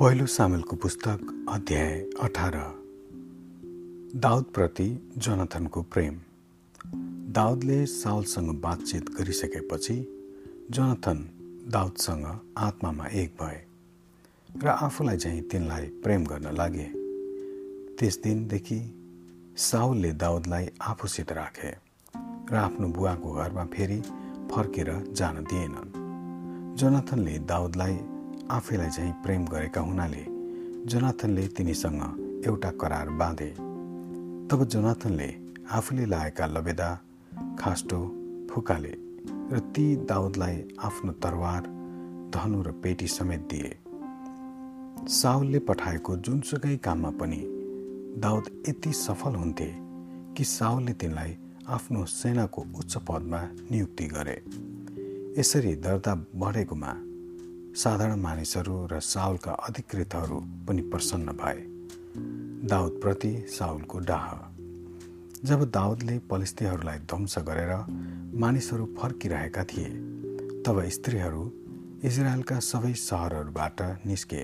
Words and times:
पहिलो 0.00 0.26
सामेलको 0.26 0.76
पुस्तक 0.76 1.46
अध्याय 1.48 2.10
अठार। 2.20 2.52
दाउदप्रति 4.16 5.10
जोनाथनको 5.16 5.82
प्रेम। 5.82 6.14
दाउदले 7.32 7.86
साउलसँग 7.86 8.60
बातचित 8.60 9.10
गरिसकेपछि 9.10 9.96
जोनाथन 10.70 11.18
दाउदसँग 11.70 12.40
आत्मामा 12.56 13.06
एक 13.06 13.34
भए 13.40 13.64
र 14.64 14.68
आफूलाई 14.68 15.16
चाहिँ 15.16 15.42
तिनलाई 15.42 15.86
प्रेम 15.86 16.24
गर्न 16.24 16.56
लागे। 16.56 16.88
त्यस 17.96 18.20
दिनदेखि 18.22 18.80
साउलले 19.56 20.12
दाउदलाई 20.12 20.68
आफूसित 20.82 21.32
राखे 21.32 21.76
र 22.52 22.56
आफ्नो 22.56 22.88
बुवाको 22.88 23.32
घरमा 23.32 23.64
फेरि 23.64 24.00
फर्केर 24.50 25.04
जान 25.12 25.44
दिएनन्। 25.44 26.76
जोनाथनले 26.76 27.38
दाउदलाई 27.38 27.98
आफैलाई 28.50 28.90
चाहिँ 28.90 29.12
प्रेम 29.22 29.44
गरेका 29.46 29.80
हुनाले 29.80 30.24
जोनाथनले 30.90 31.46
तिनीसँग 31.46 32.42
एउटा 32.46 32.70
करार 32.70 33.08
बाँधे। 33.10 33.46
तब 34.50 34.64
जोनाथनले 34.64 35.28
आफूले 35.70 36.06
लागेका 36.06 36.46
लबेदा 36.46 36.88
खास्टो 37.58 37.98
फुकाले 38.50 38.94
र 39.52 39.58
ती 39.74 39.84
दाउदलाई 39.96 40.56
आफ्नो 40.78 41.12
तरवार 41.12 41.62
धनु 42.34 42.62
र 42.62 42.72
पेटी 42.82 43.06
समेत 43.06 43.40
दिए। 43.50 43.70
साउलले 45.08 45.58
पठाएको 45.58 46.16
जुनसुकै 46.16 46.76
काममा 46.76 47.10
पनि 47.10 47.40
दाउद 48.18 48.50
यति 48.68 48.92
सफल 48.92 49.34
हुन्थे 49.34 49.70
कि 50.34 50.44
साउलले 50.44 50.92
तिनलाई 50.92 51.36
आफ्नो 51.68 52.04
सेनाको 52.04 52.66
उच्च 52.78 52.96
पदमा 53.08 53.40
नियुक्ति 53.70 54.06
गरे। 54.06 54.36
यसरी 55.40 55.74
दर्ता 55.76 56.14
बढेकोमा 56.36 56.92
साधारण 57.76 58.20
मानिसहरू 58.20 58.88
र 58.92 59.00
साउलका 59.00 59.52
अधिकृतहरू 59.52 60.40
पनि 60.68 60.82
प्रसन्न 60.82 61.32
भए। 61.32 61.58
दाउदप्रति 62.68 63.46
साउलको 63.48 63.98
डाह। 63.98 64.26
जब 65.44 65.70
दाउदले 65.70 66.18
पलिस्तीहरूलाई 66.18 66.98
ध्वंस 66.98 67.38
गरेर 67.38 67.72
मानिसहरू 68.34 68.86
फर्किरहेका 68.98 69.64
थिए 69.64 69.88
तब 70.66 70.82
स्त्रीहरू 70.88 71.52
इजरायलका 72.04 72.58
सबै 72.60 72.92
सहरहरूबाट 72.92 73.80
निस्के 74.06 74.42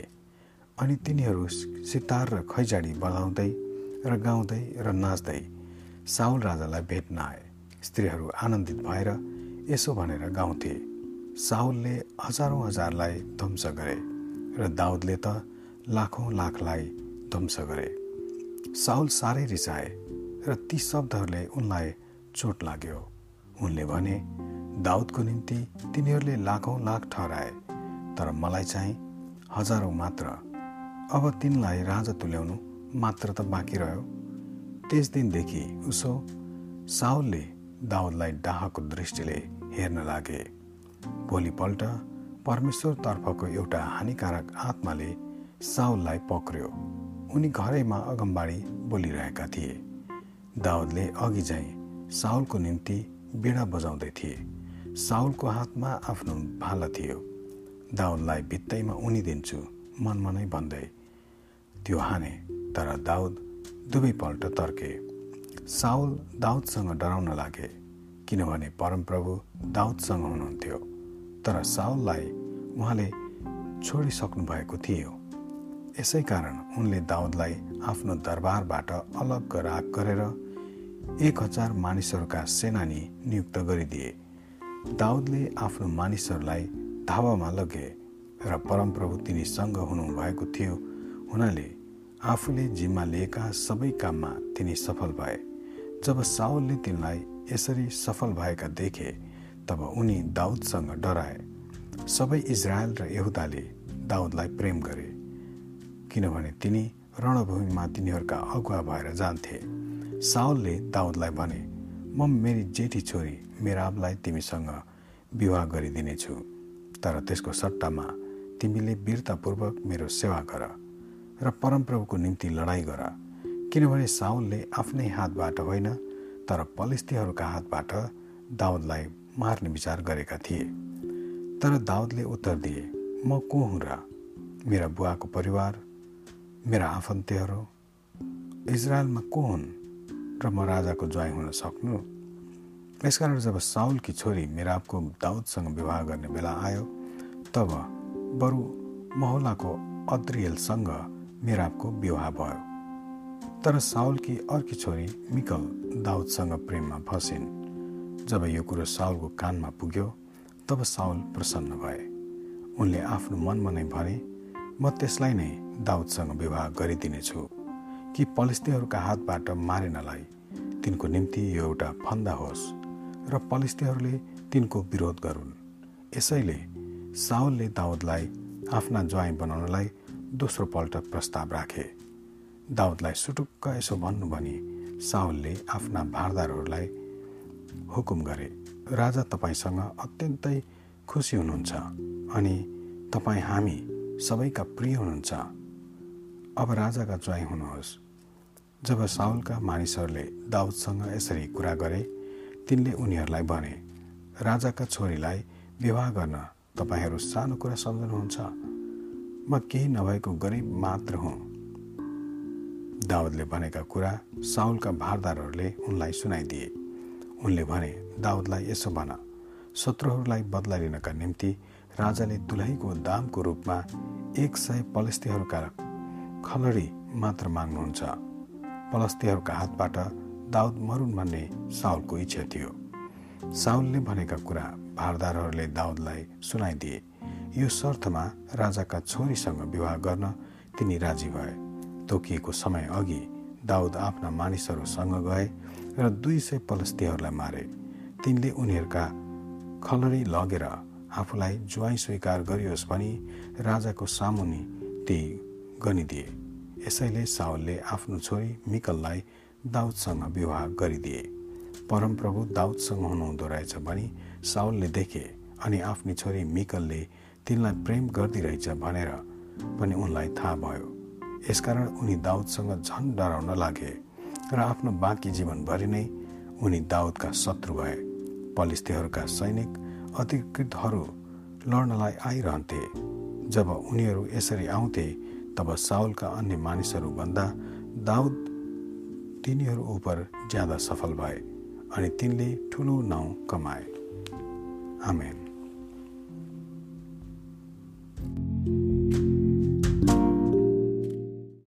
अनि 0.78 0.96
तिनीहरू 0.96 1.48
सितार 1.84 2.28
र 2.28 2.42
खैजाडी 2.46 2.92
बजाउँदै 2.94 3.50
र 4.06 4.16
गाउँदै 4.16 4.62
र 4.78 4.92
नाच्दै 4.92 5.40
साउल 6.06 6.40
राजालाई 6.40 6.82
भेट्न 6.82 7.18
आए। 7.18 7.42
स्त्रीहरू 7.82 8.28
आनन्दित 8.28 8.76
भएर 8.76 9.08
यसो 9.70 9.94
भनेर 9.94 10.30
गाउँथे। 10.30 10.95
साउलले 11.36 11.90
हजारौँ 12.24 12.66
हजारलाई 12.66 13.14
ध्वंस 13.40 13.64
गरे 13.78 13.96
र 14.58 14.68
दाउदले 14.72 15.16
त 15.16 15.28
लाखौँ 15.88 16.32
लाखलाई 16.32 16.84
ध्वंस 17.32 17.56
गरे। 17.60 17.88
साउल 18.74 19.08
साह्रै 19.08 19.44
रिसाए 19.46 19.88
र 20.48 20.54
ती 20.70 20.78
शब्दहरूले 20.78 21.44
उनलाई 21.52 21.92
चोट 22.36 22.64
लाग्यो। 22.64 23.00
उनले 23.62 23.84
भने 23.84 24.16
दाउदको 24.88 25.22
निम्ति 25.22 25.58
तिनीहरूले 25.92 26.36
लाखौँ 26.48 26.78
लाख 26.84 27.08
ठहराए 27.12 27.50
तर 28.16 28.32
मलाई 28.32 28.64
चाहिँ 28.64 28.96
हजारौँ 29.56 29.92
मात्र। 29.92 30.26
अब 31.12 31.30
तिनलाई 31.42 31.82
राजा 31.92 32.12
तुल्याउनु 32.16 32.56
मात्र 32.96 33.32
त 33.32 33.40
बाँकी 33.52 33.76
रह्यो। 33.76 34.02
त्यस 34.88 35.12
दिनदेखि 35.12 35.64
उसो 35.88 36.12
साउलले 36.96 37.44
दाउदलाई 37.92 38.32
डाहको 38.40 38.88
दृष्टिले 38.88 39.38
हेर्न 39.76 40.06
लागे। 40.06 40.42
भोलिपल्ट 41.28 41.82
परमेश्वरतर्फको 42.46 43.46
एउटा 43.46 43.82
हानिकारक 43.84 44.52
आत्माले 44.56 45.16
साउललाई 45.62 46.18
पक्र्यो। 46.18 46.68
उनी 47.34 47.48
घरैमा 47.48 47.96
अगमबाडी 47.96 48.58
बोलिरहेका 48.90 49.46
थिए। 49.46 49.72
दाउदले 50.58 51.08
अघि 51.16 51.42
चाहिँ 51.42 52.10
साउलको 52.10 52.58
निम्ति 52.58 52.98
बिडा 53.36 53.64
बजाउँदै 53.64 54.10
थिए। 54.10 54.36
साउलको 54.96 55.46
हातमा 55.46 55.88
आफ्नो 55.88 56.34
भाला 56.34 56.88
थियो। 56.88 57.18
दाउदलाई 57.94 58.42
भित्तैमा 58.42 58.92
उनिदिन्छु 58.92 59.58
मनमनै 60.00 60.46
भन्दै 60.46 60.84
त्यो 61.86 61.98
हाने 61.98 62.30
तर 62.76 62.96
दाउद 62.96 63.36
दुवैपल्ट 63.92 64.44
तर्के। 64.44 64.90
साउल 65.68 66.18
दाउदसँग 66.38 66.90
डराउन 66.98 67.28
लागे 67.34 67.68
किनभने 68.28 68.68
परमप्रभु 68.80 69.40
दाउदसँग 69.72 70.24
हुनुहुन्थ्यो। 70.24 70.95
तर 71.46 71.62
साउललाई 71.62 72.24
उहाँले 72.76 73.06
छोडिसक्नु 73.86 74.44
भएको 74.44 74.76
थियो। 74.76 75.10
यसै 76.00 76.22
कारण 76.22 76.56
उनले 76.78 77.00
दाउदलाई 77.00 77.54
आफ्नो 77.86 78.14
दरबारबाट 78.14 78.90
अलग 78.92 79.56
राग 79.56 79.84
गरेर 79.94 80.22
एक 81.22 81.42
हजार 81.42 81.72
मानिसहरूका 81.72 82.44
सेनानी 82.44 83.02
नियुक्त 83.26 83.58
गरिदिए। 83.58 84.10
दाउदले 84.98 85.54
आफ्नो 85.58 85.86
मानिसहरूलाई 85.88 86.62
धावामा 87.08 87.50
लगे 87.50 87.86
र 88.46 88.56
परमप्रभु 88.58 89.16
तिनीसँग 89.16 89.76
हुनुभएको 89.76 90.46
थियो। 90.46 90.74
हुनाले 91.32 91.66
आफूले 92.22 92.68
जिम्मा 92.68 93.04
लिएका 93.04 93.50
सबै 93.50 93.90
काममा 93.90 94.28
तिनी 94.56 94.74
सफल 94.74 95.10
भए। 95.12 95.38
जब 96.04 96.22
साउलले 96.22 96.76
तिनलाई 96.76 97.24
यसरी 97.52 97.88
सफल 97.88 98.32
भएका 98.32 98.68
देखे 98.68 99.35
तब 99.68 99.80
उनी 99.96 100.18
दाउदसँग 100.32 100.90
डराए। 101.02 101.38
सबै 102.08 102.38
इजरायल 102.46 102.90
र 103.00 103.04
यहुदाले 103.12 103.62
दाउदलाई 104.06 104.48
प्रेम 104.58 104.80
गरे 104.80 105.08
किनभने 106.12 106.50
तिनी 106.62 106.82
रणभूमिमा 107.20 107.86
तिनीहरूका 107.86 108.36
अगुवा 108.54 108.80
भएर 108.82 109.06
जान्थे। 109.12 109.58
साउलले 110.22 110.74
दाउदलाई 110.90 111.30
भने 111.30 111.60
म 112.16 112.30
मेरी 112.44 112.62
जेठी 112.76 113.00
छोरी 113.00 113.34
मेराबलाई 113.60 114.14
तिमीसँग 114.24 114.70
विवाह 115.34 115.64
गरिदिनेछु 115.66 116.34
तर 117.02 117.20
त्यसको 117.20 117.52
सट्टामा 117.52 118.06
तिमीले 118.60 118.94
वीरतापूर्वक 119.06 119.74
मेरो 119.86 120.08
सेवा 120.10 120.40
गर 120.50 120.62
र 121.42 121.50
परमप्रभुको 121.62 122.16
निम्ति 122.16 122.48
लडाइँ 122.48 122.84
गर। 122.84 123.02
किनभने 123.72 124.06
साउलले 124.06 124.58
आफ्नै 124.78 125.08
हातबाट 125.08 125.60
होइन 125.60 125.88
तर 126.48 126.62
पलिस्तीहरूका 126.78 127.46
हातबाट 127.46 127.92
दाउदलाई 128.52 129.04
मार्ने 129.38 129.70
विचार 129.70 130.02
गरेका 130.02 130.36
थिए। 130.36 130.64
तर 131.58 131.78
दाउदले 131.78 132.22
उत्तर 132.22 132.56
दिए 132.56 132.82
म 133.26 133.38
को 133.38 133.64
हुँ 133.64 133.80
र? 133.82 133.98
मेरा 134.66 134.88
बुवाको 134.88 135.28
परिवार 135.28 135.80
मेरा 136.66 136.86
आफन्तीहरू 136.88 137.66
इजरायलमा 138.74 139.20
को 139.20 139.40
हुन् 139.40 139.64
र 140.42 140.48
म 140.48 140.60
राजाको 140.60 141.06
ज्वाइँ 141.06 141.32
हुन 141.32 141.50
सक्नु? 141.50 141.98
यसकारण 143.08 143.38
जब 143.38 143.58
साउलकी 143.58 144.12
छोरी 144.12 144.46
मेराबको 144.46 145.00
दाउदसँग 145.00 145.68
विवाह 145.68 146.02
गर्ने 146.02 146.28
बेला 146.28 146.50
आयो 146.50 146.82
तब 147.54 147.68
बरु 148.40 148.62
महोलाको 149.20 149.72
अद्रियलसँग 150.10 150.88
मेराबको 151.44 151.90
विवाह 151.90 152.30
भयो। 152.30 152.60
तर 153.62 153.78
साउलकी 153.78 154.36
अर्की 154.50 154.76
छोरी 154.76 155.06
मिकल 155.32 155.62
दाउदसँग 156.02 156.52
प्रेममा 156.52 156.98
फसिन्। 157.08 157.55
जब 158.28 158.44
यो 158.44 158.62
कुरो 158.62 158.84
साउलको 158.84 159.28
कानमा 159.38 159.68
पुग्यो 159.78 160.04
तब 160.68 160.82
साउल 160.82 161.16
प्रसन्न 161.34 161.78
भए। 161.78 161.98
उनले 162.82 163.00
आफ्नो 163.06 163.36
मनमा 163.38 163.70
नै 163.70 163.84
भने 163.86 164.14
म 164.82 164.90
त्यसलाई 164.90 165.34
नै 165.34 165.50
दाउदसँग 165.86 166.32
विवाह 166.34 166.64
गरिदिनेछु 166.74 167.40
कि 168.16 168.24
पलिस्तीहरूका 168.36 168.98
हातबाट 168.98 169.50
मारेनलाई। 169.68 170.22
तिनको 170.82 171.06
निम्ति 171.06 171.42
यो 171.58 171.64
एउटा 171.64 171.92
फन्दा 172.02 172.32
होस् 172.32 172.64
र 173.30 173.38
पलिस्तीहरूले 173.46 174.14
तिनको 174.50 174.82
विरोध 174.90 175.16
गरून्। 175.22 175.54
यसैले 176.16 176.58
साउलले 177.14 177.68
दाउदलाई 177.78 178.24
आफ्ना 178.74 179.02
ज्वाइँ 179.06 179.38
बनाउनलाई 179.38 179.86
दोस्रो 180.34 180.66
पल्ट 180.74 180.96
प्रस्ताव 181.14 181.52
राखे। 181.52 181.86
दाउदलाई 182.74 183.14
सुटुक्क 183.14 183.74
यसो 183.78 183.96
भन्नु 183.96 184.26
भनी 184.26 184.56
साउलले 185.10 185.56
आफ्ना 185.70 186.04
भारदारहरूलाई 186.10 186.86
हुकुम 187.96 188.20
गरे। 188.20 188.64
राजा 188.92 189.22
तपाईँसँग 189.22 189.80
अत्यन्तै 190.00 190.62
खुसी 191.08 191.36
हुनुहुन्छ 191.36 191.72
अनि 192.36 192.56
तपाईँ 193.14 193.42
हामी 193.42 193.76
सबैका 194.20 194.62
प्रिय 194.62 194.94
हुनुहुन्छ। 194.94 195.32
अब 196.58 196.70
राजाका 196.70 197.16
ज्वाइँ 197.16 197.44
हुनुहोस्। 197.44 197.98
जब 198.84 199.06
साउलका 199.06 199.60
मानिसहरूले 199.60 200.22
दाउदसँग 200.22 201.16
यसरी 201.16 201.46
कुरा 201.46 201.74
गरे 201.74 202.02
तिनले 202.68 202.92
उनीहरूलाई 202.92 203.42
भने 203.42 203.74
राजाका 204.42 204.84
छोरीलाई 204.84 205.44
विवाह 205.82 206.10
गर्न 206.10 206.36
तपाईँहरू 206.78 207.18
सानो 207.18 207.56
कुरा 207.56 207.74
सम्झनुहुन्छ। 207.74 208.36
म 209.50 209.58
केही 209.58 209.88
नभएको 209.88 210.32
गरिब 210.32 210.76
मात्र 210.76 211.14
हुँ। 211.14 211.36
दाउदले 213.06 213.44
भनेका 213.44 213.82
कुरा 213.82 214.20
साउलका 214.38 214.90
भारदारहरूले 214.90 215.74
उनलाई 215.88 216.12
सुनाइदिए। 216.12 216.85
उनले 217.46 217.64
भने 217.64 217.88
दाउदलाई 218.18 218.64
यसो 218.64 218.90
भन 218.90 219.10
शत्रुहरूलाई 219.76 220.42
बदला 220.42 220.76
लिनका 220.76 221.12
निम्ति 221.12 221.50
राजाले 222.00 222.36
दुलहीको 222.38 222.88
दामको 223.06 223.42
रूपमा 223.42 223.76
एक 224.38 224.56
सय 224.56 224.82
पलस्तीहरूका 224.94 225.60
खलरी 226.42 226.90
मात्र 227.14 227.48
माग्नुहुन्छ। 227.48 228.02
पलस्तीहरूका 228.92 229.54
हातबाट 229.54 229.96
दाउद 230.50 230.74
मरुन 230.78 231.12
भन्ने 231.14 231.50
साउलको 231.54 232.18
इच्छा 232.18 232.42
थियो। 232.42 232.70
साउलले 233.54 233.98
भनेका 233.98 234.36
कुरा 234.36 234.66
भारदारहरूले 234.98 235.66
दाउदलाई 235.66 236.26
सुनाइदिए। 236.42 237.02
यो 237.58 237.68
शर्तमा 237.68 238.24
राजाका 238.54 239.00
छोरीसँग 239.00 239.60
विवाह 239.60 239.96
गर्न 239.96 240.30
तिनी 240.78 240.98
राजी 240.98 241.28
भए। 241.28 241.54
तोकिएको 242.06 242.52
समय 242.52 242.88
अघि 242.90 243.22
दाउद 243.66 243.96
आफ्ना 243.98 244.30
मानिसहरूसँग 244.30 245.14
गए 245.28 245.46
र 245.98 246.08
दुई 246.10 246.38
सय 246.40 246.58
पलस्तीहरूलाई 246.68 247.30
मारे। 247.32 247.62
तिनले 248.24 248.50
उनीहरूका 248.52 249.04
खलरी 249.84 250.22
लगेर 250.24 250.64
आफूलाई 251.12 251.56
ज्वाइँ 251.66 251.96
स्वीकार 251.96 252.42
गरियोस् 252.42 252.88
भनी 252.88 253.10
राजाको 253.60 254.06
सामुनि 254.06 254.62
ती 255.08 255.20
गनिदिए। 255.82 256.28
यसैले 256.86 257.24
साउलले 257.26 257.78
आफ्नो 257.92 258.18
छोरी 258.18 258.50
मिकललाई 258.68 259.22
दाउदसँग 259.66 260.24
विवाह 260.34 260.66
गरिदिए। 260.80 261.22
परमप्रभु 261.90 262.44
दाउदसँग 262.54 263.04
हुनुहुँदो 263.04 263.46
रहेछ 263.46 263.76
भनी 263.78 264.06
साउलले 264.44 264.88
देखे 264.88 265.24
अनि 265.64 265.80
आफ्नी 265.80 266.14
छोरी 266.14 266.44
मिकलले 266.44 267.00
तिनलाई 267.46 267.72
प्रेम 267.84 268.08
गर्दिरहेछ 268.08 268.68
भनेर 268.68 269.10
पनि 269.80 269.94
उनलाई 269.94 270.28
थाहा 270.28 270.54
भयो। 270.56 270.95
यसकारण 271.50 271.86
उनी 271.86 272.16
दाउदसँग 272.16 272.82
झन् 272.82 273.14
डराउन 273.16 273.50
लागे 273.58 273.92
र 274.52 274.58
आफ्नो 274.60 274.90
बाँकी 274.90 275.30
जीवनभरि 275.30 275.86
नै 275.86 276.04
उनी 276.62 276.80
दाउदका 276.80 277.30
शत्रु 277.32 277.74
भए। 277.74 277.94
पलिस्तीहरूका 278.56 279.24
सैनिक 279.26 279.70
अधिकृतहरू 280.18 281.02
लड्नलाई 281.68 282.12
आइरहन्थे। 282.26 282.82
जब 283.50 283.68
उनीहरू 283.92 284.26
यसरी 284.34 284.66
आउँथे 284.66 285.06
तब 285.58 285.74
साउलका 285.78 286.26
अन्य 286.28 286.56
मानिसहरूभन्दा 286.56 287.44
दाउद 288.04 288.34
तिनीहरू 289.44 289.82
उप 289.82 290.08
ज्यादा 290.50 290.76
सफल 290.76 291.12
भए 291.14 291.38
अनि 291.96 292.08
तिनले 292.20 292.48
ठुलो 292.72 293.00
नाउँ 293.02 293.34
कमाए। 293.46 293.84
आमेन। 295.04 295.45